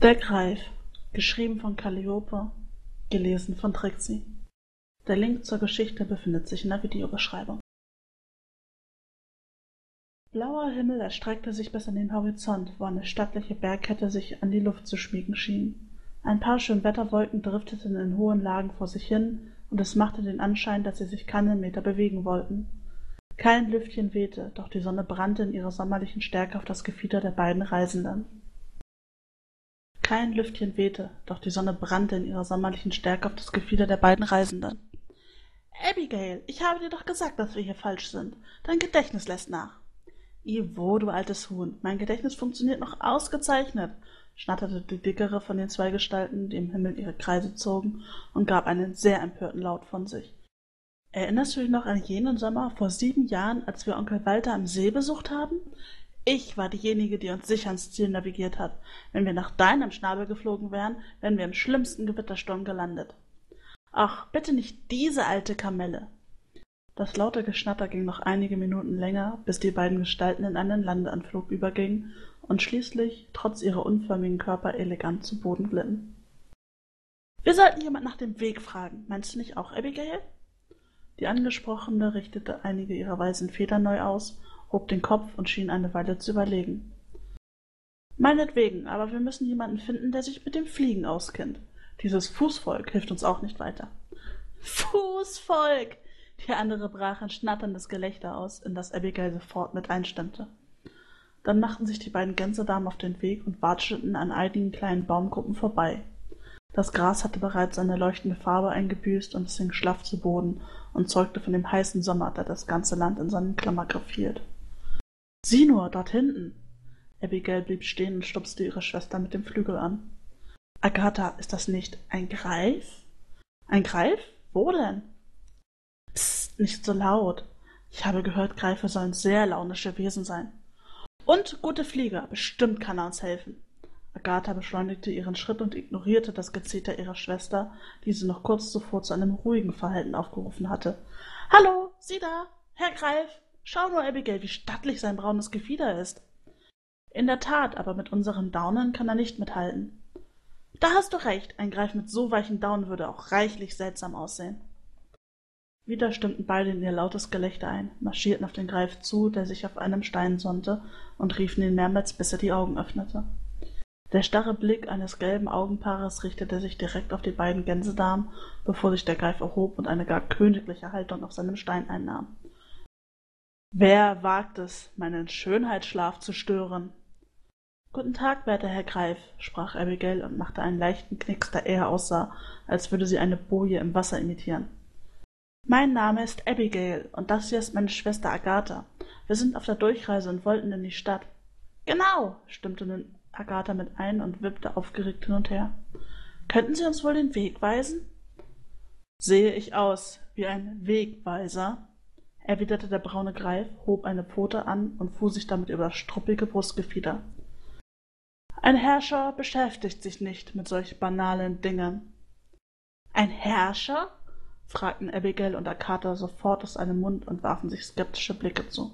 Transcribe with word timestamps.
Der 0.00 0.14
Greif, 0.14 0.60
geschrieben 1.12 1.58
von 1.58 1.74
Calliope, 1.74 2.52
gelesen 3.10 3.56
von 3.56 3.72
Trixie. 3.72 4.24
Der 5.08 5.16
Link 5.16 5.44
zur 5.44 5.58
Geschichte 5.58 6.04
befindet 6.04 6.46
sich 6.46 6.62
in 6.62 6.70
der 6.70 6.84
Videobeschreibung. 6.84 7.58
Blauer 10.30 10.70
Himmel 10.70 11.00
erstreckte 11.00 11.52
sich 11.52 11.72
bis 11.72 11.88
an 11.88 11.96
den 11.96 12.12
Horizont, 12.12 12.74
wo 12.78 12.84
eine 12.84 13.04
stattliche 13.04 13.56
Bergkette 13.56 14.08
sich 14.08 14.40
an 14.40 14.52
die 14.52 14.60
Luft 14.60 14.86
zu 14.86 14.96
schmiegen 14.96 15.34
schien. 15.34 15.88
Ein 16.22 16.38
paar 16.38 16.60
Schönwetterwolken 16.60 17.42
drifteten 17.42 17.96
in 17.96 18.16
hohen 18.16 18.40
Lagen 18.40 18.70
vor 18.70 18.86
sich 18.86 19.08
hin, 19.08 19.50
und 19.68 19.80
es 19.80 19.96
machte 19.96 20.22
den 20.22 20.38
Anschein, 20.38 20.84
dass 20.84 20.98
sie 20.98 21.06
sich 21.06 21.26
keinen 21.26 21.58
Meter 21.58 21.80
bewegen 21.80 22.24
wollten. 22.24 22.68
Kein 23.36 23.68
Lüftchen 23.68 24.14
wehte, 24.14 24.52
doch 24.54 24.68
die 24.68 24.80
Sonne 24.80 25.02
brannte 25.02 25.42
in 25.42 25.54
ihrer 25.54 25.72
sommerlichen 25.72 26.22
Stärke 26.22 26.56
auf 26.56 26.64
das 26.64 26.84
Gefieder 26.84 27.20
der 27.20 27.32
beiden 27.32 27.62
Reisenden. 27.62 28.37
Kein 30.08 30.32
Lüftchen 30.32 30.78
wehte, 30.78 31.10
doch 31.26 31.38
die 31.38 31.50
Sonne 31.50 31.74
brannte 31.74 32.16
in 32.16 32.24
ihrer 32.24 32.42
sommerlichen 32.42 32.92
Stärke 32.92 33.28
auf 33.28 33.34
das 33.34 33.52
Gefieder 33.52 33.86
der 33.86 33.98
beiden 33.98 34.24
Reisenden. 34.24 34.88
Abigail, 35.86 36.42
ich 36.46 36.62
habe 36.62 36.80
dir 36.80 36.88
doch 36.88 37.04
gesagt, 37.04 37.38
dass 37.38 37.54
wir 37.54 37.62
hier 37.62 37.74
falsch 37.74 38.08
sind. 38.08 38.34
Dein 38.62 38.78
Gedächtnis 38.78 39.28
lässt 39.28 39.50
nach. 39.50 39.80
Ivo, 40.44 40.98
du 40.98 41.10
altes 41.10 41.50
Huhn, 41.50 41.76
mein 41.82 41.98
Gedächtnis 41.98 42.34
funktioniert 42.34 42.80
noch 42.80 43.02
ausgezeichnet, 43.02 43.90
schnatterte 44.34 44.80
die 44.80 44.96
dickere 44.96 45.42
von 45.42 45.58
den 45.58 45.68
zwei 45.68 45.90
Gestalten, 45.90 46.48
die 46.48 46.56
im 46.56 46.70
Himmel 46.70 46.98
ihre 46.98 47.12
Kreise 47.12 47.54
zogen, 47.54 48.02
und 48.32 48.48
gab 48.48 48.66
einen 48.66 48.94
sehr 48.94 49.20
empörten 49.20 49.60
Laut 49.60 49.84
von 49.84 50.06
sich. 50.06 50.34
Erinnerst 51.12 51.54
du 51.54 51.60
dich 51.60 51.68
noch 51.68 51.84
an 51.84 52.02
jenen 52.02 52.38
Sommer 52.38 52.70
vor 52.78 52.88
sieben 52.88 53.26
Jahren, 53.26 53.62
als 53.64 53.86
wir 53.86 53.98
Onkel 53.98 54.24
Walter 54.24 54.54
am 54.54 54.66
See 54.66 54.90
besucht 54.90 55.30
haben? 55.30 55.56
Ich 56.30 56.58
war 56.58 56.68
diejenige, 56.68 57.18
die 57.18 57.30
uns 57.30 57.46
sicher 57.46 57.68
ans 57.68 57.90
Ziel 57.90 58.10
navigiert 58.10 58.58
hat. 58.58 58.78
Wenn 59.12 59.24
wir 59.24 59.32
nach 59.32 59.50
deinem 59.50 59.90
Schnabel 59.90 60.26
geflogen 60.26 60.70
wären, 60.70 60.96
wären 61.22 61.38
wir 61.38 61.46
im 61.46 61.54
schlimmsten 61.54 62.04
Gewittersturm 62.04 62.64
gelandet. 62.64 63.14
Ach, 63.92 64.26
bitte 64.26 64.52
nicht 64.52 64.90
diese 64.90 65.24
alte 65.24 65.54
Kamelle. 65.54 66.08
Das 66.96 67.16
laute 67.16 67.42
Geschnatter 67.44 67.88
ging 67.88 68.04
noch 68.04 68.20
einige 68.20 68.58
Minuten 68.58 68.98
länger, 68.98 69.40
bis 69.46 69.58
die 69.58 69.70
beiden 69.70 70.00
Gestalten 70.00 70.44
in 70.44 70.58
einen 70.58 70.82
Landeanflug 70.82 71.50
übergingen 71.50 72.12
und 72.42 72.60
schließlich, 72.60 73.30
trotz 73.32 73.62
ihrer 73.62 73.86
unförmigen 73.86 74.36
Körper, 74.36 74.74
elegant 74.74 75.24
zu 75.24 75.40
Boden 75.40 75.70
glitten. 75.70 76.14
Wir 77.42 77.54
sollten 77.54 77.80
jemand 77.80 78.04
nach 78.04 78.18
dem 78.18 78.38
Weg 78.38 78.60
fragen. 78.60 79.06
Meinst 79.08 79.34
du 79.34 79.38
nicht 79.38 79.56
auch, 79.56 79.72
Abigail? 79.72 80.20
Die 81.20 81.26
Angesprochene 81.26 82.12
richtete 82.12 82.66
einige 82.66 82.92
ihrer 82.92 83.18
weißen 83.18 83.48
Federn 83.48 83.82
neu 83.82 84.02
aus, 84.02 84.38
hob 84.70 84.88
den 84.88 85.02
Kopf 85.02 85.30
und 85.36 85.48
schien 85.48 85.70
eine 85.70 85.92
Weile 85.94 86.18
zu 86.18 86.32
überlegen. 86.32 86.92
Meinetwegen, 88.16 88.88
aber 88.88 89.12
wir 89.12 89.20
müssen 89.20 89.46
jemanden 89.46 89.78
finden, 89.78 90.12
der 90.12 90.22
sich 90.22 90.44
mit 90.44 90.54
dem 90.54 90.66
Fliegen 90.66 91.06
auskennt. 91.06 91.60
Dieses 92.02 92.28
Fußvolk 92.28 92.90
hilft 92.90 93.10
uns 93.10 93.24
auch 93.24 93.42
nicht 93.42 93.60
weiter. 93.60 93.88
Fußvolk! 94.60 95.96
Die 96.46 96.52
andere 96.52 96.88
brach 96.88 97.22
ein 97.22 97.30
schnatterndes 97.30 97.88
Gelächter 97.88 98.36
aus, 98.36 98.60
in 98.60 98.74
das 98.74 98.92
Abigail 98.92 99.32
sofort 99.32 99.74
mit 99.74 99.90
einstimmte. 99.90 100.46
Dann 101.44 101.60
machten 101.60 101.86
sich 101.86 101.98
die 101.98 102.10
beiden 102.10 102.36
Gänsedamen 102.36 102.86
auf 102.86 102.96
den 102.96 103.20
Weg 103.22 103.46
und 103.46 103.62
watschelten 103.62 104.16
an 104.16 104.32
einigen 104.32 104.72
kleinen 104.72 105.06
Baumgruppen 105.06 105.54
vorbei. 105.54 106.02
Das 106.72 106.92
Gras 106.92 107.24
hatte 107.24 107.40
bereits 107.40 107.78
eine 107.78 107.96
leuchtende 107.96 108.36
Farbe 108.36 108.68
eingebüßt 108.68 109.34
und 109.34 109.46
es 109.46 109.56
hing 109.56 109.72
schlaff 109.72 110.02
zu 110.02 110.20
Boden 110.20 110.60
und 110.92 111.08
zeugte 111.08 111.40
von 111.40 111.52
dem 111.52 111.70
heißen 111.70 112.02
Sommer, 112.02 112.32
der 112.32 112.44
das 112.44 112.66
ganze 112.66 112.96
Land 112.96 113.18
in 113.18 113.30
seinen 113.30 113.56
Klammergriff 113.56 114.08
hielt. 114.10 114.42
Sieh 115.44 115.66
nur, 115.66 115.90
dort 115.90 116.10
hinten! 116.10 116.54
Abigail 117.22 117.62
blieb 117.62 117.84
stehen 117.84 118.16
und 118.16 118.26
stupste 118.26 118.64
ihre 118.64 118.82
Schwester 118.82 119.18
mit 119.18 119.34
dem 119.34 119.44
Flügel 119.44 119.76
an. 119.76 120.10
Agatha, 120.80 121.30
ist 121.38 121.52
das 121.52 121.68
nicht 121.68 121.98
ein 122.08 122.28
Greif? 122.28 123.02
Ein 123.66 123.82
Greif? 123.82 124.20
Wo 124.52 124.70
denn? 124.70 125.02
nicht 126.58 126.84
so 126.84 126.92
laut. 126.92 127.44
Ich 127.90 128.04
habe 128.04 128.22
gehört, 128.22 128.56
Greife 128.56 128.88
sollen 128.88 129.12
sehr 129.12 129.46
launische 129.46 129.96
Wesen 129.96 130.24
sein. 130.24 130.52
Und 131.24 131.62
gute 131.62 131.84
Flieger, 131.84 132.26
bestimmt 132.28 132.80
kann 132.80 132.98
er 132.98 133.06
uns 133.06 133.22
helfen. 133.22 133.62
Agatha 134.14 134.52
beschleunigte 134.52 135.10
ihren 135.10 135.36
Schritt 135.36 135.60
und 135.60 135.74
ignorierte 135.74 136.32
das 136.32 136.52
Gezeter 136.52 136.98
ihrer 136.98 137.14
Schwester, 137.14 137.72
die 138.04 138.12
sie 138.12 138.26
noch 138.26 138.42
kurz 138.42 138.72
zuvor 138.72 139.02
zu 139.02 139.14
einem 139.14 139.34
ruhigen 139.34 139.72
Verhalten 139.72 140.14
aufgerufen 140.14 140.68
hatte. 140.68 140.98
Hallo, 141.50 141.92
Sie 142.00 142.18
da, 142.18 142.46
Herr 142.74 142.90
Greif, 142.92 143.28
schau 143.70 143.88
nur, 143.90 144.02
Abigail, 144.02 144.40
wie 144.40 144.48
stattlich 144.48 144.98
sein 144.98 145.16
braunes 145.16 145.50
Gefieder 145.50 146.00
ist. 146.00 146.22
In 147.10 147.26
der 147.26 147.38
Tat, 147.38 147.76
aber 147.76 147.92
mit 147.92 148.10
unseren 148.12 148.50
Daunen 148.50 148.94
kann 148.94 149.08
er 149.08 149.14
nicht 149.14 149.38
mithalten. 149.38 150.02
Da 150.80 150.88
hast 150.94 151.12
du 151.12 151.18
recht, 151.18 151.58
ein 151.58 151.70
Greif 151.70 151.92
mit 151.92 152.08
so 152.08 152.30
weichen 152.30 152.60
Daunen 152.60 152.88
würde 152.88 153.08
auch 153.08 153.30
reichlich 153.30 153.76
seltsam 153.76 154.14
aussehen. 154.14 154.58
Wieder 155.84 156.12
stimmten 156.12 156.46
beide 156.46 156.70
in 156.70 156.82
ihr 156.82 156.92
lautes 156.92 157.30
Gelächter 157.30 157.68
ein, 157.68 157.90
marschierten 158.00 158.46
auf 158.46 158.52
den 158.52 158.68
Greif 158.68 159.00
zu, 159.00 159.28
der 159.28 159.44
sich 159.44 159.66
auf 159.66 159.76
einem 159.76 160.02
Stein 160.02 160.38
sonnte, 160.38 160.82
und 161.18 161.38
riefen 161.38 161.62
ihn 161.62 161.74
mehrmals, 161.74 162.14
bis 162.14 162.32
er 162.32 162.38
die 162.38 162.52
Augen 162.52 162.78
öffnete. 162.78 163.24
Der 164.12 164.22
starre 164.22 164.54
Blick 164.54 164.88
eines 164.88 165.18
gelben 165.18 165.48
Augenpaares 165.48 166.24
richtete 166.24 166.60
sich 166.60 166.78
direkt 166.78 167.12
auf 167.12 167.20
die 167.20 167.32
beiden 167.32 167.66
Gänsedamen, 167.66 168.30
bevor 168.64 168.92
sich 168.92 169.04
der 169.04 169.16
Greif 169.16 169.40
erhob 169.40 169.78
und 169.78 169.88
eine 169.88 170.06
gar 170.06 170.22
königliche 170.22 170.92
Haltung 170.92 171.22
auf 171.22 171.32
seinem 171.32 171.56
Stein 171.56 171.90
einnahm. 171.90 172.28
Wer 173.70 174.22
wagt 174.22 174.58
es, 174.58 174.90
meinen 174.96 175.28
Schönheitsschlaf 175.28 176.20
zu 176.20 176.32
stören? 176.32 176.92
Guten 177.92 178.14
Tag, 178.14 178.46
werter 178.46 178.68
Herr 178.68 178.82
Greif, 178.82 179.18
sprach 179.38 179.74
Abigail 179.74 180.24
und 180.24 180.38
machte 180.38 180.62
einen 180.62 180.78
leichten 180.78 181.18
Knicks, 181.18 181.50
der 181.50 181.66
eher 181.66 181.88
aussah, 181.88 182.34
als 182.66 182.90
würde 182.90 183.06
sie 183.06 183.18
eine 183.18 183.36
Boje 183.36 183.78
im 183.78 183.94
Wasser 183.94 184.18
imitieren. 184.18 184.68
Mein 185.66 185.92
Name 185.92 186.22
ist 186.22 186.48
Abigail 186.48 187.10
und 187.12 187.30
das 187.30 187.50
hier 187.50 187.58
ist 187.58 187.74
meine 187.74 187.90
Schwester 187.90 188.30
Agatha. 188.30 188.86
Wir 189.26 189.36
sind 189.36 189.54
auf 189.54 189.66
der 189.66 189.74
Durchreise 189.74 190.30
und 190.30 190.46
wollten 190.46 190.72
in 190.72 190.82
die 190.82 190.90
Stadt. 190.90 191.26
Genau, 191.84 192.36
stimmte 192.46 192.86
nun 192.86 193.14
Agatha 193.32 193.74
mit 193.74 193.98
ein 193.98 194.22
und 194.22 194.42
wippte 194.42 194.76
aufgeregt 194.76 195.26
hin 195.26 195.34
und 195.34 195.50
her. 195.50 195.74
Könnten 196.48 196.74
Sie 196.74 196.84
uns 196.84 197.04
wohl 197.04 197.14
den 197.14 197.34
Weg 197.34 197.60
weisen? 197.60 198.08
Sehe 199.20 199.52
ich 199.54 199.74
aus 199.74 200.20
wie 200.34 200.46
ein 200.46 200.86
Wegweiser? 200.86 201.87
Erwiderte 202.48 202.88
der 202.88 202.98
braune 202.98 203.34
Greif, 203.34 203.68
hob 203.86 204.06
eine 204.06 204.24
Pfote 204.24 204.66
an 204.66 204.96
und 204.98 205.10
fuhr 205.10 205.30
sich 205.30 205.46
damit 205.46 205.68
über 205.68 205.84
das 205.84 205.96
struppige 205.96 206.46
Brustgefieder. 206.46 207.20
Ein 208.62 208.74
Herrscher 208.74 209.32
beschäftigt 209.32 210.02
sich 210.02 210.22
nicht 210.22 210.54
mit 210.54 210.66
solch 210.66 210.98
banalen 210.98 211.60
Dingen. 211.60 212.12
Ein 213.12 213.28
Herrscher? 213.28 214.08
fragten 214.66 215.10
Abigail 215.10 215.56
und 215.56 215.68
Agatha 215.68 216.16
sofort 216.16 216.62
aus 216.62 216.76
einem 216.76 217.00
Mund 217.00 217.26
und 217.26 217.42
warfen 217.42 217.68
sich 217.70 217.84
skeptische 217.84 218.34
Blicke 218.34 218.68
zu. 218.68 218.92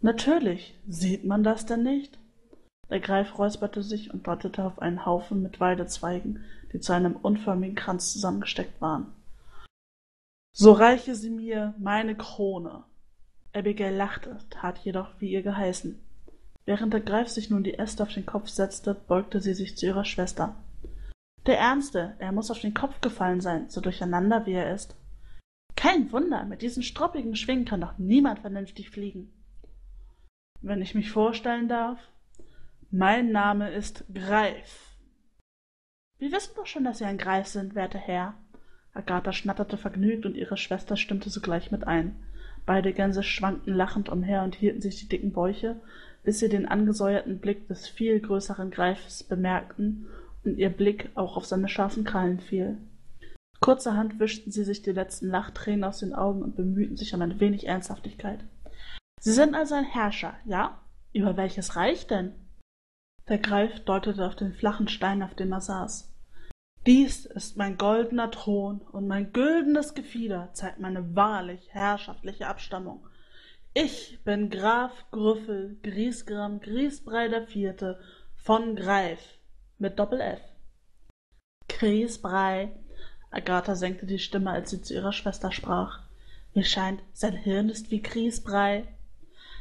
Natürlich, 0.00 0.78
sieht 0.86 1.24
man 1.24 1.42
das 1.42 1.64
denn 1.64 1.82
nicht? 1.82 2.18
Der 2.90 3.00
Greif 3.00 3.38
räusperte 3.38 3.82
sich 3.82 4.12
und 4.12 4.26
deutete 4.26 4.64
auf 4.64 4.80
einen 4.80 5.06
Haufen 5.06 5.42
mit 5.42 5.60
Weidezweigen, 5.60 6.44
die 6.72 6.80
zu 6.80 6.92
einem 6.92 7.16
unförmigen 7.16 7.76
Kranz 7.76 8.12
zusammengesteckt 8.12 8.80
waren. 8.82 9.14
So 10.54 10.72
reiche 10.72 11.14
sie 11.14 11.30
mir 11.30 11.74
meine 11.78 12.14
Krone. 12.14 12.84
Abigail 13.54 13.94
lachte, 13.94 14.38
tat 14.50 14.78
jedoch 14.78 15.08
wie 15.18 15.30
ihr 15.30 15.42
geheißen. 15.42 15.98
Während 16.64 16.92
der 16.92 17.00
Greif 17.00 17.28
sich 17.28 17.50
nun 17.50 17.64
die 17.64 17.78
Äste 17.78 18.02
auf 18.02 18.12
den 18.12 18.26
Kopf 18.26 18.48
setzte, 18.48 18.94
beugte 18.94 19.40
sie 19.40 19.54
sich 19.54 19.76
zu 19.76 19.86
ihrer 19.86 20.04
Schwester. 20.04 20.54
Der 21.46 21.58
Ernste, 21.58 22.14
er 22.18 22.32
muss 22.32 22.50
auf 22.50 22.60
den 22.60 22.74
Kopf 22.74 23.00
gefallen 23.00 23.40
sein, 23.40 23.68
so 23.68 23.80
durcheinander 23.80 24.46
wie 24.46 24.52
er 24.52 24.72
ist. 24.72 24.94
Kein 25.74 26.12
Wunder, 26.12 26.44
mit 26.44 26.62
diesen 26.62 26.82
struppigen 26.82 27.34
Schwingen 27.34 27.64
kann 27.64 27.80
doch 27.80 27.98
niemand 27.98 28.40
vernünftig 28.40 28.90
fliegen. 28.90 29.32
Wenn 30.60 30.82
ich 30.82 30.94
mich 30.94 31.10
vorstellen 31.10 31.68
darf, 31.68 31.98
mein 32.90 33.32
Name 33.32 33.70
ist 33.70 34.04
Greif. 34.14 34.96
Wir 36.18 36.30
wissen 36.30 36.52
doch 36.54 36.66
schon, 36.66 36.84
dass 36.84 36.98
Sie 36.98 37.04
ein 37.04 37.18
Greif 37.18 37.48
sind, 37.48 37.74
werter 37.74 37.98
Herr. 37.98 38.34
Agatha 38.94 39.32
schnatterte 39.32 39.76
vergnügt 39.76 40.26
und 40.26 40.36
ihre 40.36 40.56
Schwester 40.56 40.96
stimmte 40.96 41.30
sogleich 41.30 41.70
mit 41.70 41.86
ein. 41.86 42.16
Beide 42.66 42.92
Gänse 42.92 43.22
schwankten 43.22 43.74
lachend 43.74 44.08
umher 44.08 44.42
und 44.42 44.54
hielten 44.54 44.80
sich 44.80 45.00
die 45.00 45.08
dicken 45.08 45.32
Bäuche, 45.32 45.80
bis 46.22 46.38
sie 46.38 46.48
den 46.48 46.66
angesäuerten 46.66 47.38
Blick 47.38 47.66
des 47.68 47.88
viel 47.88 48.20
größeren 48.20 48.70
Greifs 48.70 49.24
bemerkten 49.24 50.06
und 50.44 50.58
ihr 50.58 50.70
Blick 50.70 51.10
auch 51.14 51.36
auf 51.36 51.46
seine 51.46 51.68
scharfen 51.68 52.04
Krallen 52.04 52.40
fiel. 52.40 52.76
Kurzerhand 53.60 54.18
wischten 54.18 54.50
sie 54.50 54.64
sich 54.64 54.82
die 54.82 54.92
letzten 54.92 55.28
Lachtränen 55.28 55.84
aus 55.84 55.98
den 55.98 56.14
Augen 56.14 56.42
und 56.42 56.56
bemühten 56.56 56.96
sich 56.96 57.14
um 57.14 57.22
ein 57.22 57.40
wenig 57.40 57.66
Ernsthaftigkeit. 57.66 58.44
Sie 59.20 59.32
sind 59.32 59.54
also 59.54 59.74
ein 59.74 59.84
Herrscher, 59.84 60.34
ja? 60.44 60.80
Über 61.12 61.36
welches 61.36 61.76
Reich 61.76 62.06
denn? 62.06 62.32
Der 63.28 63.38
Greif 63.38 63.80
deutete 63.84 64.26
auf 64.26 64.34
den 64.34 64.52
flachen 64.52 64.88
Stein, 64.88 65.22
auf 65.22 65.34
dem 65.34 65.52
er 65.52 65.60
saß. 65.60 66.11
Dies 66.84 67.26
ist 67.26 67.56
mein 67.56 67.78
goldener 67.78 68.32
Thron, 68.32 68.80
und 68.90 69.06
mein 69.06 69.32
güldenes 69.32 69.94
Gefieder 69.94 70.50
zeigt 70.52 70.80
meine 70.80 71.14
wahrlich 71.14 71.68
herrschaftliche 71.70 72.48
Abstammung. 72.48 73.06
Ich 73.72 74.18
bin 74.24 74.50
Graf 74.50 74.92
Grüffel 75.12 75.78
Griesgram 75.84 76.60
Griesbrei 76.60 77.46
Vierte 77.46 78.00
von 78.34 78.74
Greif, 78.74 79.20
mit 79.78 80.00
Doppel-F. 80.00 80.40
Kriesbrei. 81.68 82.72
Agatha 83.30 83.76
senkte 83.76 84.06
die 84.06 84.18
Stimme, 84.18 84.50
als 84.50 84.70
sie 84.70 84.82
zu 84.82 84.92
ihrer 84.92 85.12
Schwester 85.12 85.52
sprach. 85.52 86.00
Mir 86.52 86.64
scheint, 86.64 87.00
sein 87.12 87.34
Hirn 87.34 87.68
ist 87.68 87.92
wie 87.92 88.02
Kriesbrei. 88.02 88.88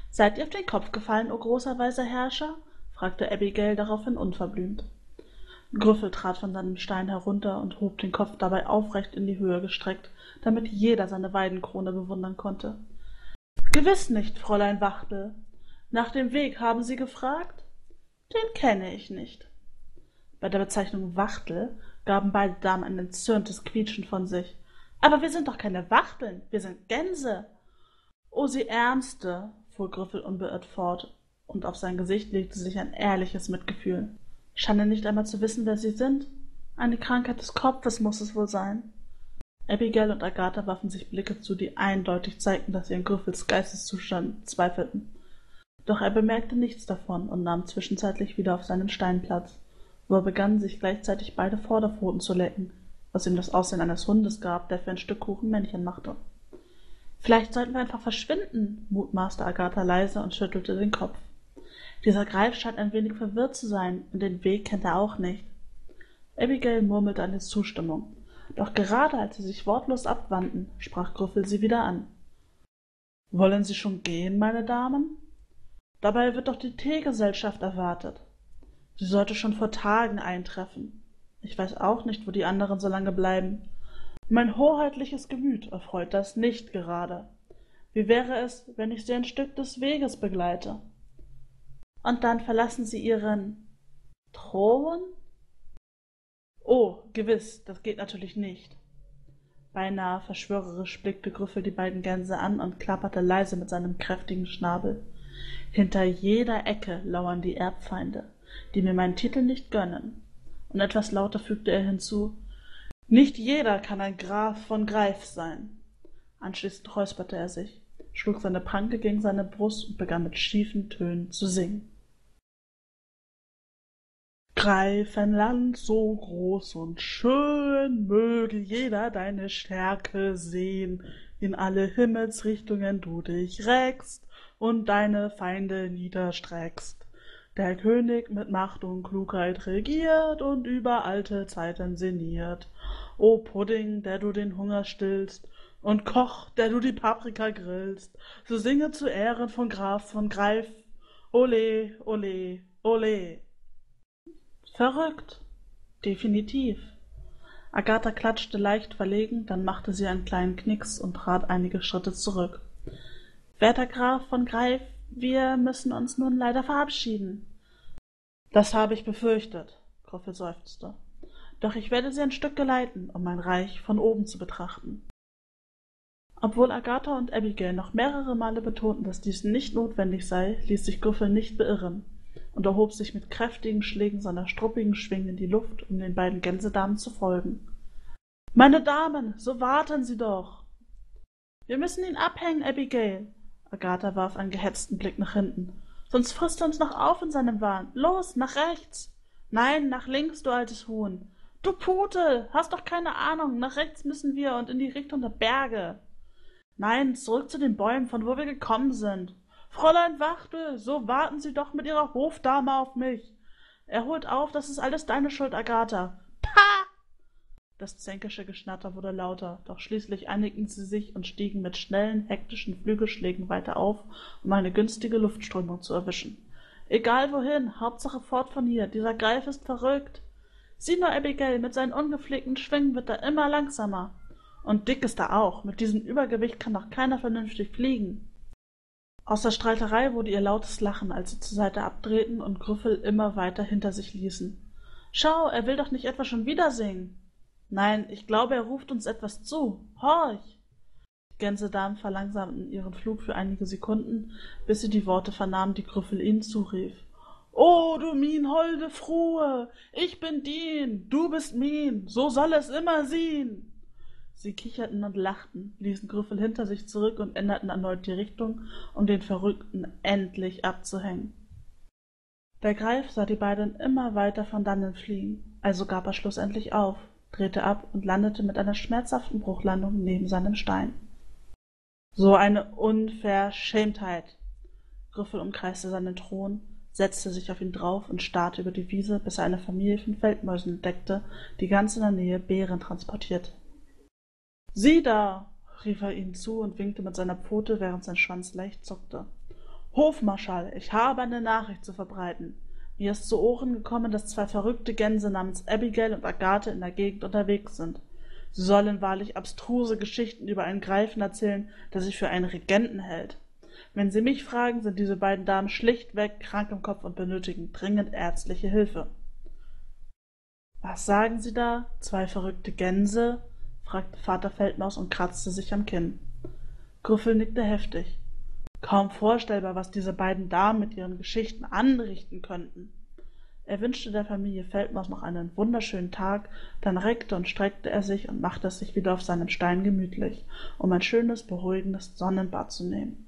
Seid 0.10 0.40
ihr 0.40 0.46
auf 0.46 0.50
den 0.50 0.66
Kopf 0.66 0.92
gefallen, 0.92 1.32
o 1.32 1.38
großer 1.38 1.78
weiser 1.78 2.04
Herrscher? 2.04 2.58
fragte 2.94 3.32
Abigail 3.32 3.76
daraufhin 3.76 4.18
unverblümt. 4.18 4.84
Grüffel 5.74 6.12
trat 6.12 6.38
von 6.38 6.54
seinem 6.54 6.76
Stein 6.76 7.08
herunter 7.08 7.62
und 7.62 7.80
hob 7.80 7.98
den 7.98 8.12
Kopf 8.12 8.38
dabei 8.38 8.68
aufrecht 8.68 9.16
in 9.16 9.26
die 9.26 9.40
Höhe 9.40 9.62
gestreckt, 9.62 10.10
damit 10.42 10.68
jeder 10.68 11.08
seine 11.08 11.34
Weidenkrone 11.34 11.94
bewundern 11.94 12.36
konnte. 12.36 12.78
Gewiss 13.72 14.10
nicht, 14.10 14.38
Fräulein 14.38 14.82
Wachtel. 14.82 15.34
Nach 15.90 16.12
dem 16.12 16.34
Weg 16.34 16.60
haben 16.60 16.84
Sie 16.84 16.98
gefragt? 16.98 17.64
Den 18.34 18.54
kenne 18.54 18.94
ich 18.94 19.10
nicht. 19.10 19.50
Bei 20.42 20.50
der 20.50 20.60
Bezeichnung 20.60 21.16
Wachtel 21.16 21.78
gaben 22.04 22.32
beide 22.32 22.56
Damen 22.60 22.84
ein 22.84 23.00
entzürntes 23.00 23.64
Quietschen 23.64 24.04
von 24.04 24.28
sich. 24.28 24.58
Aber 25.00 25.22
wir 25.22 25.30
sind 25.30 25.48
doch 25.48 25.58
keine 25.58 25.90
Wachteln, 25.90 26.42
wir 26.50 26.60
sind 26.60 26.90
Gänse. 26.90 27.46
O 28.30 28.48
Sie 28.48 28.68
Ärmste, 28.68 29.52
fuhr 29.70 29.90
Griffel 29.90 30.22
unbeirrt 30.22 30.66
fort, 30.66 31.16
und 31.48 31.66
auf 31.66 31.76
sein 31.76 31.98
Gesicht 31.98 32.32
legte 32.32 32.60
sich 32.60 32.80
ein 32.80 32.94
ehrliches 32.94 33.50
Mitgefühl. 33.50 34.16
Schande 34.62 34.86
nicht 34.86 35.08
einmal 35.08 35.26
zu 35.26 35.42
wissen, 35.42 35.66
wer 35.66 35.76
sie 35.76 35.90
sind. 35.90 36.28
Eine 36.78 36.98
Krankheit 36.98 37.40
des 37.40 37.56
Kopfes 37.56 38.00
muss 38.00 38.22
es 38.22 38.36
wohl 38.36 38.48
sein. 38.48 38.84
Abigail 39.68 40.12
und 40.12 40.22
Agatha 40.22 40.68
warfen 40.68 40.92
sich 40.92 41.10
Blicke 41.10 41.42
zu, 41.42 41.56
die 41.56 41.78
eindeutig 41.78 42.40
zeigten, 42.40 42.72
dass 42.72 42.88
sie 42.88 42.94
an 42.94 43.04
Griffels 43.04 43.48
Geisteszustand 43.48 44.48
zweifelten. 44.48 45.16
Doch 45.88 46.02
er 46.02 46.12
bemerkte 46.12 46.56
nichts 46.56 46.86
davon 46.86 47.28
und 47.28 47.42
nahm 47.42 47.66
zwischenzeitlich 47.66 48.38
wieder 48.38 48.54
auf 48.54 48.64
seinen 48.64 48.88
Stein 48.88 49.24
Platz, 49.24 49.58
wo 50.08 50.18
er 50.18 50.22
begann, 50.22 50.60
sich 50.60 50.80
gleichzeitig 50.80 51.36
beide 51.36 51.58
Vorderpfoten 51.58 52.20
zu 52.20 52.36
lecken, 52.36 52.72
was 53.14 53.26
ihm 53.26 53.36
das 53.36 53.52
Aussehen 53.52 53.82
eines 53.82 54.08
Hundes 54.08 54.42
gab, 54.42 54.70
der 54.70 54.78
für 54.78 54.92
ein 54.92 54.98
Stück 54.98 55.22
Kuchen 55.22 55.50
Männchen 55.50 55.84
machte. 55.84 56.16
Vielleicht 57.20 57.56
sollten 57.56 57.74
wir 57.74 57.80
einfach 57.80 58.02
verschwinden, 58.02 58.86
mutmaßte 58.92 59.44
Agatha 59.44 59.82
leise 59.82 60.22
und 60.22 60.36
schüttelte 60.36 60.78
den 60.78 60.92
Kopf. 60.92 61.18
Dieser 62.04 62.26
Greif 62.26 62.56
scheint 62.56 62.78
ein 62.78 62.94
wenig 62.94 63.14
verwirrt 63.14 63.56
zu 63.56 63.68
sein, 63.68 64.06
und 64.12 64.22
den 64.22 64.44
Weg 64.44 64.66
kennt 64.66 64.86
er 64.86 64.98
auch 64.98 65.18
nicht. 65.18 65.46
Abigail 66.36 66.82
murmelte 66.82 67.22
eine 67.22 67.40
Zustimmung. 67.40 68.16
Doch 68.56 68.74
gerade 68.74 69.18
als 69.18 69.38
sie 69.38 69.44
sich 69.44 69.66
wortlos 69.66 70.06
abwandten, 70.06 70.70
sprach 70.78 71.14
Grüffel 71.14 71.46
sie 71.46 71.62
wieder 71.62 71.84
an. 71.84 72.08
Wollen 73.32 73.64
Sie 73.64 73.76
schon 73.76 74.04
gehen, 74.04 74.40
meine 74.40 74.66
Damen? 74.66 75.18
Dabei 76.02 76.36
wird 76.36 76.48
doch 76.48 76.58
die 76.58 76.76
Teegesellschaft 76.76 77.62
erwartet. 77.62 78.20
Sie 78.98 79.06
sollte 79.06 79.36
schon 79.36 79.54
vor 79.54 79.72
Tagen 79.72 80.20
eintreffen. 80.20 81.04
Ich 81.42 81.58
weiß 81.58 81.78
auch 81.78 82.06
nicht, 82.06 82.28
wo 82.28 82.32
die 82.32 82.44
anderen 82.44 82.80
so 82.80 82.90
lange 82.90 83.12
bleiben. 83.12 83.70
Mein 84.28 84.58
hoheitliches 84.58 85.28
Gemüt 85.28 85.72
erfreut 85.72 86.14
das 86.14 86.36
nicht 86.36 86.72
gerade. 86.72 87.30
Wie 87.94 88.08
wäre 88.08 88.40
es, 88.40 88.70
wenn 88.76 88.92
ich 88.92 89.06
Sie 89.06 89.14
ein 89.14 89.24
Stück 89.24 89.56
des 89.56 89.80
Weges 89.80 90.18
begleite? 90.18 90.80
Und 92.04 92.24
dann 92.24 92.40
verlassen 92.40 92.86
Sie 92.86 93.00
Ihren 93.00 93.68
Thron? 94.34 95.02
Oh, 96.64 97.00
gewiss, 97.14 97.64
das 97.66 97.84
geht 97.84 97.98
natürlich 97.98 98.36
nicht. 98.36 98.76
Beinahe 99.74 100.22
verschwörerisch 100.22 101.02
blickte 101.02 101.32
Grüffel 101.32 101.64
die 101.64 101.72
beiden 101.72 102.02
Gänse 102.02 102.38
an 102.38 102.60
und 102.60 102.80
klapperte 102.80 103.22
leise 103.22 103.56
mit 103.56 103.70
seinem 103.70 103.98
kräftigen 103.98 104.46
Schnabel. 104.46 105.04
Hinter 105.72 106.04
jeder 106.04 106.68
Ecke 106.68 107.02
lauern 107.06 107.42
die 107.42 107.56
Erbfeinde, 107.56 108.26
die 108.76 108.82
mir 108.82 108.94
meinen 108.94 109.16
Titel 109.16 109.42
nicht 109.42 109.72
gönnen. 109.72 110.22
Und 110.70 110.82
etwas 110.82 111.12
lauter 111.12 111.40
fügte 111.40 111.72
er 111.72 111.84
hinzu, 111.84 112.38
nicht 113.08 113.38
jeder 113.38 113.80
kann 113.80 114.00
ein 114.00 114.18
Graf 114.18 114.66
von 114.68 114.86
Greif 114.86 115.26
sein. 115.26 115.82
Anschließend 116.40 116.96
räusperte 116.96 117.36
er 117.36 117.50
sich, 117.50 117.82
schlug 118.14 118.42
seine 118.42 118.62
Pranke 118.62 119.00
gegen 119.00 119.22
seine 119.22 119.44
Brust 119.44 119.90
und 119.90 119.98
begann 119.98 120.24
mit 120.24 120.38
schiefen 120.38 120.90
Tönen 120.90 121.32
zu 121.32 121.48
singen. 121.48 121.91
Greifenland 124.62 125.76
so 125.76 126.18
groß 126.18 126.76
und 126.76 127.02
schön, 127.02 128.06
möge 128.06 128.60
jeder 128.60 129.10
deine 129.10 129.50
Stärke 129.50 130.38
sehen, 130.38 131.02
in 131.40 131.56
alle 131.56 131.88
Himmelsrichtungen 131.88 133.02
du 133.02 133.24
dich 133.24 133.66
reckst 133.66 134.24
und 134.60 134.88
deine 134.88 135.32
Feinde 135.32 135.90
niederstreckst. 135.90 137.04
Der 137.58 137.76
König 137.76 138.30
mit 138.30 138.52
Macht 138.52 138.84
und 138.84 139.02
Klugheit 139.02 139.66
regiert 139.66 140.44
und 140.44 140.68
über 140.68 141.06
alte 141.06 141.48
Zeiten 141.48 141.98
sinniert. 141.98 142.70
O 143.18 143.40
Pudding, 143.40 144.04
der 144.04 144.20
du 144.20 144.32
den 144.32 144.58
Hunger 144.58 144.84
stillst, 144.84 145.48
und 145.82 146.06
Koch, 146.06 146.52
der 146.52 146.70
du 146.70 146.80
die 146.80 146.94
Paprika 146.94 147.50
grillst, 147.50 148.16
so 148.46 148.60
singe 148.60 148.92
zu 148.92 149.08
Ehren 149.08 149.50
von 149.50 149.70
Graf 149.70 150.12
von 150.12 150.30
Greif, 150.30 150.68
ole, 151.32 151.96
ole, 152.06 152.60
ole. 152.84 153.40
Verrückt. 154.74 155.42
Definitiv. 156.06 156.80
Agatha 157.74 158.12
klatschte 158.12 158.58
leicht 158.58 158.94
verlegen, 158.94 159.46
dann 159.46 159.64
machte 159.64 159.94
sie 159.94 160.08
einen 160.08 160.26
kleinen 160.26 160.56
Knicks 160.56 161.00
und 161.00 161.14
trat 161.14 161.50
einige 161.50 161.82
Schritte 161.82 162.14
zurück. 162.14 162.62
Werter 163.60 163.86
Graf 163.86 164.26
von 164.28 164.46
Greif, 164.46 164.82
wir 165.10 165.58
müssen 165.58 165.92
uns 165.92 166.18
nun 166.18 166.38
leider 166.38 166.64
verabschieden. 166.64 167.46
Das 168.52 168.74
habe 168.74 168.94
ich 168.94 169.06
befürchtet, 169.06 169.78
Groffel 170.06 170.34
seufzte. 170.34 170.94
Doch 171.60 171.76
ich 171.76 171.92
werde 171.92 172.12
sie 172.12 172.22
ein 172.22 172.32
Stück 172.32 172.56
geleiten, 172.56 173.10
um 173.14 173.24
mein 173.24 173.40
Reich 173.40 173.82
von 173.82 174.00
oben 174.00 174.26
zu 174.26 174.38
betrachten. 174.40 175.08
Obwohl 176.42 176.72
Agatha 176.72 177.18
und 177.18 177.32
Abigail 177.34 177.74
noch 177.74 177.94
mehrere 177.94 178.36
Male 178.36 178.62
betonten, 178.62 179.04
dass 179.04 179.22
dies 179.22 179.44
nicht 179.44 179.76
notwendig 179.76 180.28
sei, 180.28 180.60
ließ 180.66 180.86
sich 180.86 181.00
Griffel 181.02 181.30
nicht 181.30 181.58
beirren 181.58 182.04
und 182.54 182.66
erhob 182.66 182.94
sich 182.94 183.14
mit 183.14 183.30
kräftigen 183.30 183.82
Schlägen 183.82 184.22
seiner 184.22 184.48
struppigen 184.48 184.96
Schwingen 184.96 185.30
in 185.30 185.38
die 185.38 185.48
Luft, 185.48 185.90
um 185.90 186.00
den 186.00 186.16
beiden 186.16 186.42
Gänsedamen 186.42 186.98
zu 186.98 187.10
folgen. 187.10 187.68
Meine 188.54 188.82
Damen, 188.82 189.34
so 189.38 189.60
warten 189.60 190.04
Sie 190.04 190.18
doch. 190.18 190.64
Wir 191.68 191.78
müssen 191.78 192.04
ihn 192.04 192.18
abhängen, 192.18 192.64
Abigail. 192.64 193.34
Agatha 193.72 194.16
warf 194.16 194.36
einen 194.36 194.52
gehetzten 194.52 194.98
Blick 194.98 195.18
nach 195.18 195.34
hinten. 195.34 195.82
Sonst 196.10 196.34
frisst 196.34 196.60
er 196.60 196.68
uns 196.68 196.78
noch 196.78 196.94
auf 196.94 197.22
in 197.22 197.32
seinem 197.32 197.62
Wahn. 197.62 197.92
Los, 197.94 198.36
nach 198.36 198.58
rechts. 198.58 199.14
Nein, 199.50 199.88
nach 199.88 200.08
links, 200.08 200.44
du 200.44 200.50
altes 200.50 200.90
Huhn. 200.90 201.32
Du 201.62 201.72
Pute, 201.72 202.50
hast 202.52 202.74
doch 202.74 202.84
keine 202.84 203.16
Ahnung. 203.16 203.60
Nach 203.60 203.78
rechts 203.78 204.04
müssen 204.04 204.36
wir 204.36 204.56
und 204.56 204.70
in 204.70 204.80
die 204.80 204.90
Richtung 204.90 205.22
der 205.22 205.30
Berge. 205.30 206.00
Nein, 206.76 207.16
zurück 207.16 207.50
zu 207.50 207.58
den 207.58 207.78
Bäumen, 207.78 208.08
von 208.08 208.26
wo 208.26 208.36
wir 208.36 208.46
gekommen 208.46 208.92
sind. 208.92 209.36
Fräulein 209.72 210.20
Wachtel, 210.20 210.78
so 210.78 211.08
warten 211.08 211.40
Sie 211.40 211.54
doch 211.54 211.74
mit 211.74 211.86
Ihrer 211.86 212.14
Hofdame 212.14 212.78
auf 212.78 212.96
mich. 212.96 213.34
Er 213.88 214.06
holt 214.06 214.28
auf, 214.28 214.52
das 214.52 214.70
ist 214.70 214.80
alles 214.80 215.06
deine 215.06 215.30
Schuld, 215.30 215.56
Agatha. 215.56 216.20
Pah! 216.42 216.86
Das 217.78 217.98
zänkische 217.98 218.46
Geschnatter 218.46 218.96
wurde 218.96 219.12
lauter, 219.12 219.62
doch 219.66 219.80
schließlich 219.80 220.30
einigten 220.30 220.68
sie 220.68 220.86
sich 220.86 221.16
und 221.16 221.26
stiegen 221.26 221.62
mit 221.62 221.78
schnellen, 221.78 222.28
hektischen 222.28 222.76
Flügelschlägen 222.76 223.50
weiter 223.50 223.78
auf, 223.78 224.04
um 224.44 224.52
eine 224.52 224.72
günstige 224.72 225.18
Luftströmung 225.18 225.82
zu 225.82 225.94
erwischen. 225.94 226.38
Egal 226.90 227.32
wohin, 227.32 227.80
Hauptsache 227.80 228.20
fort 228.20 228.52
von 228.52 228.68
hier, 228.68 228.88
dieser 228.88 229.14
Greif 229.14 229.48
ist 229.48 229.66
verrückt. 229.66 230.22
Sieh 230.78 231.00
nur, 231.00 231.12
Abigail, 231.12 231.60
mit 231.60 231.74
seinen 231.74 231.94
ungepflegten 231.94 232.58
Schwingen 232.58 232.94
wird 232.94 233.10
er 233.10 233.24
immer 233.24 233.48
langsamer. 233.48 234.14
Und 234.64 234.90
dick 234.90 235.04
ist 235.04 235.20
er 235.20 235.40
auch, 235.40 235.64
mit 235.64 235.80
diesem 235.80 236.02
Übergewicht 236.02 236.60
kann 236.60 236.74
doch 236.74 236.90
keiner 236.90 237.18
vernünftig 237.18 237.72
fliegen. 237.72 238.31
Aus 239.32 239.44
der 239.44 239.52
Streiterei 239.52 240.12
wurde 240.12 240.30
ihr 240.30 240.42
lautes 240.42 240.82
Lachen, 240.82 241.14
als 241.14 241.32
sie 241.32 241.40
zur 241.40 241.56
Seite 241.56 241.84
abdrehten 241.84 242.42
und 242.42 242.60
Grüffel 242.60 242.96
immer 242.96 243.38
weiter 243.38 243.64
hinter 243.64 243.94
sich 243.94 244.14
ließen. 244.14 244.62
Schau, 245.14 245.48
er 245.48 245.66
will 245.66 245.78
doch 245.78 245.90
nicht 245.90 246.04
etwa 246.04 246.26
schon 246.26 246.46
wieder 246.46 246.70
singen. 246.70 247.32
Nein, 247.70 248.08
ich 248.10 248.28
glaube, 248.28 248.56
er 248.56 248.64
ruft 248.64 248.92
uns 248.92 249.06
etwas 249.06 249.42
zu. 249.42 249.88
Horch! 250.02 250.60
Die 251.32 251.38
Gänsedamen 251.38 251.96
verlangsamten 251.96 252.74
ihren 252.74 252.94
Flug 252.94 253.22
für 253.22 253.34
einige 253.34 253.66
Sekunden, 253.66 254.34
bis 254.68 254.82
sie 254.82 254.90
die 254.90 255.06
Worte 255.06 255.32
vernahmen, 255.32 255.76
die 255.76 255.86
Grüffel 255.86 256.20
ihnen 256.20 256.42
zurief. 256.42 256.98
O 257.54 257.98
du 258.02 258.14
min 258.14 258.50
holde 258.50 258.90
Frue, 258.90 259.70
ich 259.94 260.20
bin 260.20 260.44
Dien, 260.44 261.08
du 261.08 261.30
bist 261.30 261.56
min, 261.56 262.06
so 262.06 262.28
soll 262.28 262.52
es 262.52 262.68
immer 262.68 263.06
sien. 263.06 263.71
Sie 264.42 264.54
kicherten 264.54 265.04
und 265.04 265.16
lachten, 265.16 265.76
ließen 265.78 266.10
Grüffel 266.10 266.40
hinter 266.40 266.66
sich 266.66 266.90
zurück 266.90 267.20
und 267.20 267.36
änderten 267.36 267.70
erneut 267.70 268.08
die 268.08 268.12
Richtung, 268.12 268.62
um 268.96 269.06
den 269.06 269.22
Verrückten 269.22 269.86
endlich 270.02 270.66
abzuhängen. 270.66 271.34
Der 272.64 272.74
Greif 272.74 273.12
sah 273.12 273.28
die 273.28 273.36
beiden 273.36 273.76
immer 273.76 274.16
weiter 274.16 274.44
von 274.46 274.64
dannen 274.64 274.96
fliegen, 274.96 275.60
also 275.62 275.86
gab 275.86 276.08
er 276.08 276.14
schlussendlich 276.14 276.74
auf, 276.74 276.98
drehte 277.32 277.62
ab 277.62 277.88
und 277.94 278.04
landete 278.04 278.42
mit 278.42 278.58
einer 278.58 278.74
schmerzhaften 278.74 279.42
Bruchlandung 279.42 280.04
neben 280.04 280.28
seinem 280.28 280.56
Stein. 280.56 280.96
So 282.16 282.34
eine 282.34 282.72
Unverschämtheit! 282.72 284.40
Grüffel 285.12 285.40
umkreiste 285.40 285.92
seinen 285.92 286.16
Thron, 286.16 286.62
setzte 286.92 287.30
sich 287.30 287.52
auf 287.52 287.62
ihn 287.62 287.74
drauf 287.74 288.10
und 288.10 288.24
starrte 288.24 288.62
über 288.62 288.72
die 288.72 288.90
Wiese, 288.90 289.20
bis 289.20 289.38
er 289.38 289.44
eine 289.44 289.60
Familie 289.60 290.00
von 290.00 290.16
Feldmäusen 290.16 290.74
entdeckte, 290.74 291.22
die 291.60 291.68
ganz 291.68 291.96
in 291.96 292.02
der 292.02 292.12
Nähe 292.12 292.40
Beeren 292.40 292.80
transportiert. 292.80 293.54
Sieh 294.74 295.04
da! 295.04 295.50
rief 295.84 296.02
er 296.02 296.14
ihnen 296.14 296.34
zu 296.34 296.60
und 296.60 296.78
winkte 296.80 297.02
mit 297.02 297.16
seiner 297.16 297.36
Pfote, 297.36 297.80
während 297.80 298.04
sein 298.04 298.16
Schwanz 298.16 298.54
leicht 298.54 298.86
zuckte. 298.86 299.26
Hofmarschall, 299.94 300.72
ich 300.76 300.94
habe 300.94 301.24
eine 301.24 301.42
Nachricht 301.42 301.84
zu 301.84 301.92
verbreiten. 301.92 302.56
Mir 302.98 303.12
ist 303.12 303.28
zu 303.28 303.40
Ohren 303.42 303.74
gekommen, 303.74 304.12
dass 304.12 304.28
zwei 304.28 304.48
verrückte 304.48 304.94
Gänse 304.94 305.30
namens 305.30 305.68
Abigail 305.68 306.14
und 306.14 306.24
Agathe 306.24 306.70
in 306.70 306.80
der 306.80 306.92
Gegend 306.92 307.24
unterwegs 307.24 307.76
sind. 307.76 308.00
Sie 308.52 308.62
sollen 308.62 309.02
wahrlich 309.02 309.36
abstruse 309.36 309.98
Geschichten 309.98 310.48
über 310.48 310.64
einen 310.64 310.82
Greifen 310.82 311.22
erzählen, 311.22 311.70
der 311.94 312.02
sich 312.02 312.18
für 312.18 312.30
einen 312.30 312.46
Regenten 312.46 313.00
hält. 313.00 313.38
Wenn 313.94 314.12
Sie 314.12 314.22
mich 314.22 314.44
fragen, 314.44 314.82
sind 314.82 315.00
diese 315.00 315.18
beiden 315.18 315.46
Damen 315.46 315.68
schlichtweg 315.68 316.40
krank 316.40 316.72
im 316.72 316.82
Kopf 316.82 317.04
und 317.04 317.16
benötigen 317.16 317.74
dringend 317.74 318.14
ärztliche 318.14 318.70
Hilfe. 318.70 319.08
Was 320.82 321.06
sagen 321.06 321.42
Sie 321.42 321.54
da? 321.54 321.88
Zwei 322.00 322.28
verrückte 322.28 322.72
Gänse? 322.72 323.42
Fragte 323.92 324.18
Vater 324.20 324.50
Feldmaus 324.50 324.96
und 324.96 325.12
kratzte 325.12 325.52
sich 325.52 325.74
am 325.74 325.86
Kinn. 325.86 326.18
Grüffel 327.04 327.36
nickte 327.36 327.62
heftig. 327.62 328.18
Kaum 328.80 329.12
vorstellbar, 329.12 329.76
was 329.76 329.92
diese 329.92 330.14
beiden 330.14 330.48
Damen 330.48 330.80
mit 330.80 330.94
ihren 330.94 331.18
Geschichten 331.18 331.66
anrichten 331.66 332.42
könnten. 332.42 332.94
Er 333.66 333.82
wünschte 333.82 334.12
der 334.12 334.24
Familie 334.24 334.64
Feldmaus 334.64 335.10
noch 335.10 335.24
einen 335.24 335.52
wunderschönen 335.58 336.10
Tag, 336.10 336.48
dann 336.80 336.98
reckte 336.98 337.36
und 337.36 337.50
streckte 337.50 337.90
er 337.90 338.02
sich 338.02 338.30
und 338.30 338.40
machte 338.40 338.70
es 338.70 338.80
sich 338.80 338.96
wieder 338.96 339.14
auf 339.14 339.24
seinem 339.24 339.50
Stein 339.50 339.84
gemütlich, 339.84 340.46
um 340.78 340.90
ein 340.94 341.02
schönes, 341.02 341.44
beruhigendes 341.44 342.18
Sonnenbad 342.18 342.72
zu 342.72 342.86
nehmen. 342.86 343.28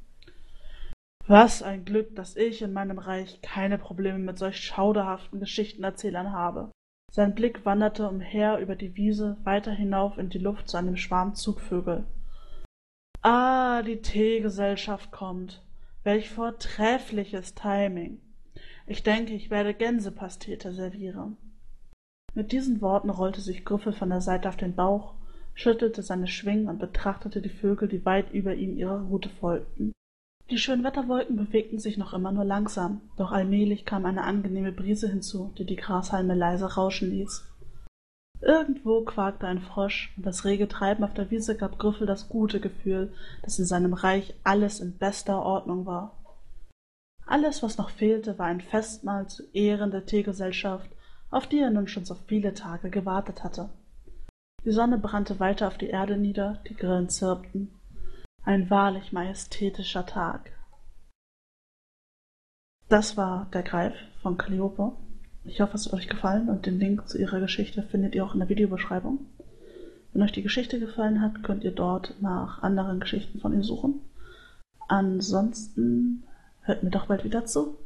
Was 1.28 1.62
ein 1.62 1.84
Glück, 1.84 2.16
dass 2.16 2.38
ich 2.38 2.62
in 2.62 2.72
meinem 2.72 3.00
Reich 3.00 3.42
keine 3.42 3.78
Probleme 3.78 4.20
mit 4.20 4.40
solch 4.40 4.62
schauderhaften 4.62 5.42
Geschichtenerzählern 5.42 6.32
habe. 6.32 6.72
Sein 7.16 7.36
Blick 7.36 7.64
wanderte 7.64 8.10
umher 8.10 8.58
über 8.58 8.76
die 8.76 8.96
Wiese, 8.96 9.38
weiter 9.44 9.72
hinauf 9.72 10.18
in 10.18 10.30
die 10.30 10.40
Luft 10.40 10.68
zu 10.68 10.78
einem 10.78 10.98
Schwarm 10.98 11.36
Zugvögel. 11.36 12.06
Ah, 13.22 13.84
die 13.84 14.02
Teegesellschaft 14.02 15.12
kommt. 15.12 15.62
Welch 16.04 16.32
vortreffliches 16.32 17.54
Timing. 17.54 18.20
Ich 18.88 19.04
denke, 19.04 19.34
ich 19.34 19.52
werde 19.52 19.76
Gänsepastete 19.76 20.72
servieren. 20.72 21.38
Mit 22.34 22.52
diesen 22.52 22.82
Worten 22.82 23.12
rollte 23.12 23.42
sich 23.42 23.64
Griffel 23.64 23.94
von 23.94 24.10
der 24.10 24.22
Seite 24.22 24.50
auf 24.50 24.58
den 24.58 24.74
Bauch, 24.74 25.14
schüttelte 25.54 26.02
seine 26.02 26.26
Schwingen 26.26 26.68
und 26.68 26.80
betrachtete 26.80 27.44
die 27.44 27.50
Vögel, 27.50 27.88
die 27.88 28.04
weit 28.06 28.34
über 28.34 28.56
ihm 28.56 28.76
ihre 28.76 29.04
Route 29.04 29.30
folgten. 29.30 29.94
Die 30.54 30.60
Schönwetterwolken 30.60 31.36
bewegten 31.36 31.80
sich 31.80 31.98
noch 31.98 32.14
immer 32.14 32.32
nur 32.32 32.46
langsam, 32.46 33.02
doch 33.18 33.32
allmählich 33.32 33.86
kam 33.86 34.06
eine 34.06 34.24
angenehme 34.24 34.72
Brise 34.72 35.10
hinzu, 35.10 35.52
die 35.58 35.66
die 35.66 35.76
Grashalme 35.76 36.36
leise 36.36 36.76
rauschen 36.76 37.10
ließ. 37.10 37.44
Irgendwo 38.40 39.02
quakte 39.02 39.48
ein 39.48 39.62
Frosch, 39.62 40.14
und 40.16 40.28
das 40.28 40.46
rege 40.46 40.68
Treiben 40.68 41.04
auf 41.04 41.16
der 41.16 41.32
Wiese 41.32 41.58
gab 41.58 41.80
Griffel 41.80 42.06
das 42.06 42.30
gute 42.30 42.60
Gefühl, 42.60 43.12
dass 43.42 43.58
in 43.58 43.66
seinem 43.66 43.96
Reich 43.96 44.36
alles 44.44 44.80
in 44.80 44.96
bester 44.96 45.42
Ordnung 45.42 45.88
war. 45.88 46.24
Alles, 47.26 47.64
was 47.64 47.80
noch 47.80 47.90
fehlte, 47.90 48.38
war 48.38 48.46
ein 48.46 48.62
Festmahl 48.62 49.26
zu 49.26 49.42
Ehren 49.54 49.90
der 49.90 50.06
Teegesellschaft, 50.06 50.92
auf 51.32 51.48
die 51.48 51.62
er 51.62 51.72
nun 51.72 51.88
schon 51.88 52.06
so 52.06 52.14
viele 52.28 52.54
Tage 52.54 52.92
gewartet 52.92 53.44
hatte. 53.44 53.70
Die 54.66 54.72
Sonne 54.72 55.00
brannte 55.00 55.40
weiter 55.40 55.68
auf 55.68 55.80
die 55.80 55.90
Erde 55.90 56.16
nieder, 56.16 56.62
die 56.70 56.76
Grillen 56.76 57.10
zirpten. 57.10 57.72
Ein 58.46 58.70
wahrlich 58.70 59.12
majestätischer 59.12 60.06
Tag. 60.06 60.52
Das 62.90 63.16
war 63.18 63.50
Der 63.54 63.64
Greif 63.64 63.94
von 64.22 64.38
Calliope. 64.38 64.94
Ich 65.46 65.62
hoffe, 65.62 65.76
es 65.76 65.86
hat 65.86 65.94
euch 65.94 66.08
gefallen 66.08 66.50
und 66.50 66.66
den 66.66 66.80
Link 66.80 67.08
zu 67.08 67.18
ihrer 67.18 67.40
Geschichte 67.40 67.84
findet 67.84 68.16
ihr 68.16 68.26
auch 68.26 68.34
in 68.34 68.40
der 68.40 68.50
Videobeschreibung. 68.50 69.26
Wenn 70.12 70.22
euch 70.22 70.32
die 70.32 70.44
Geschichte 70.44 70.80
gefallen 70.80 71.22
hat, 71.22 71.44
könnt 71.44 71.64
ihr 71.64 71.72
dort 71.72 72.22
nach 72.22 72.62
anderen 72.62 73.00
Geschichten 73.00 73.40
von 73.40 73.54
ihr 73.54 73.64
suchen. 73.64 74.02
Ansonsten 74.88 76.24
Hört 76.66 76.82
mir 76.82 76.92
doch 76.92 77.08
bald 77.08 77.26
wieder 77.26 77.46
zu. 77.46 77.78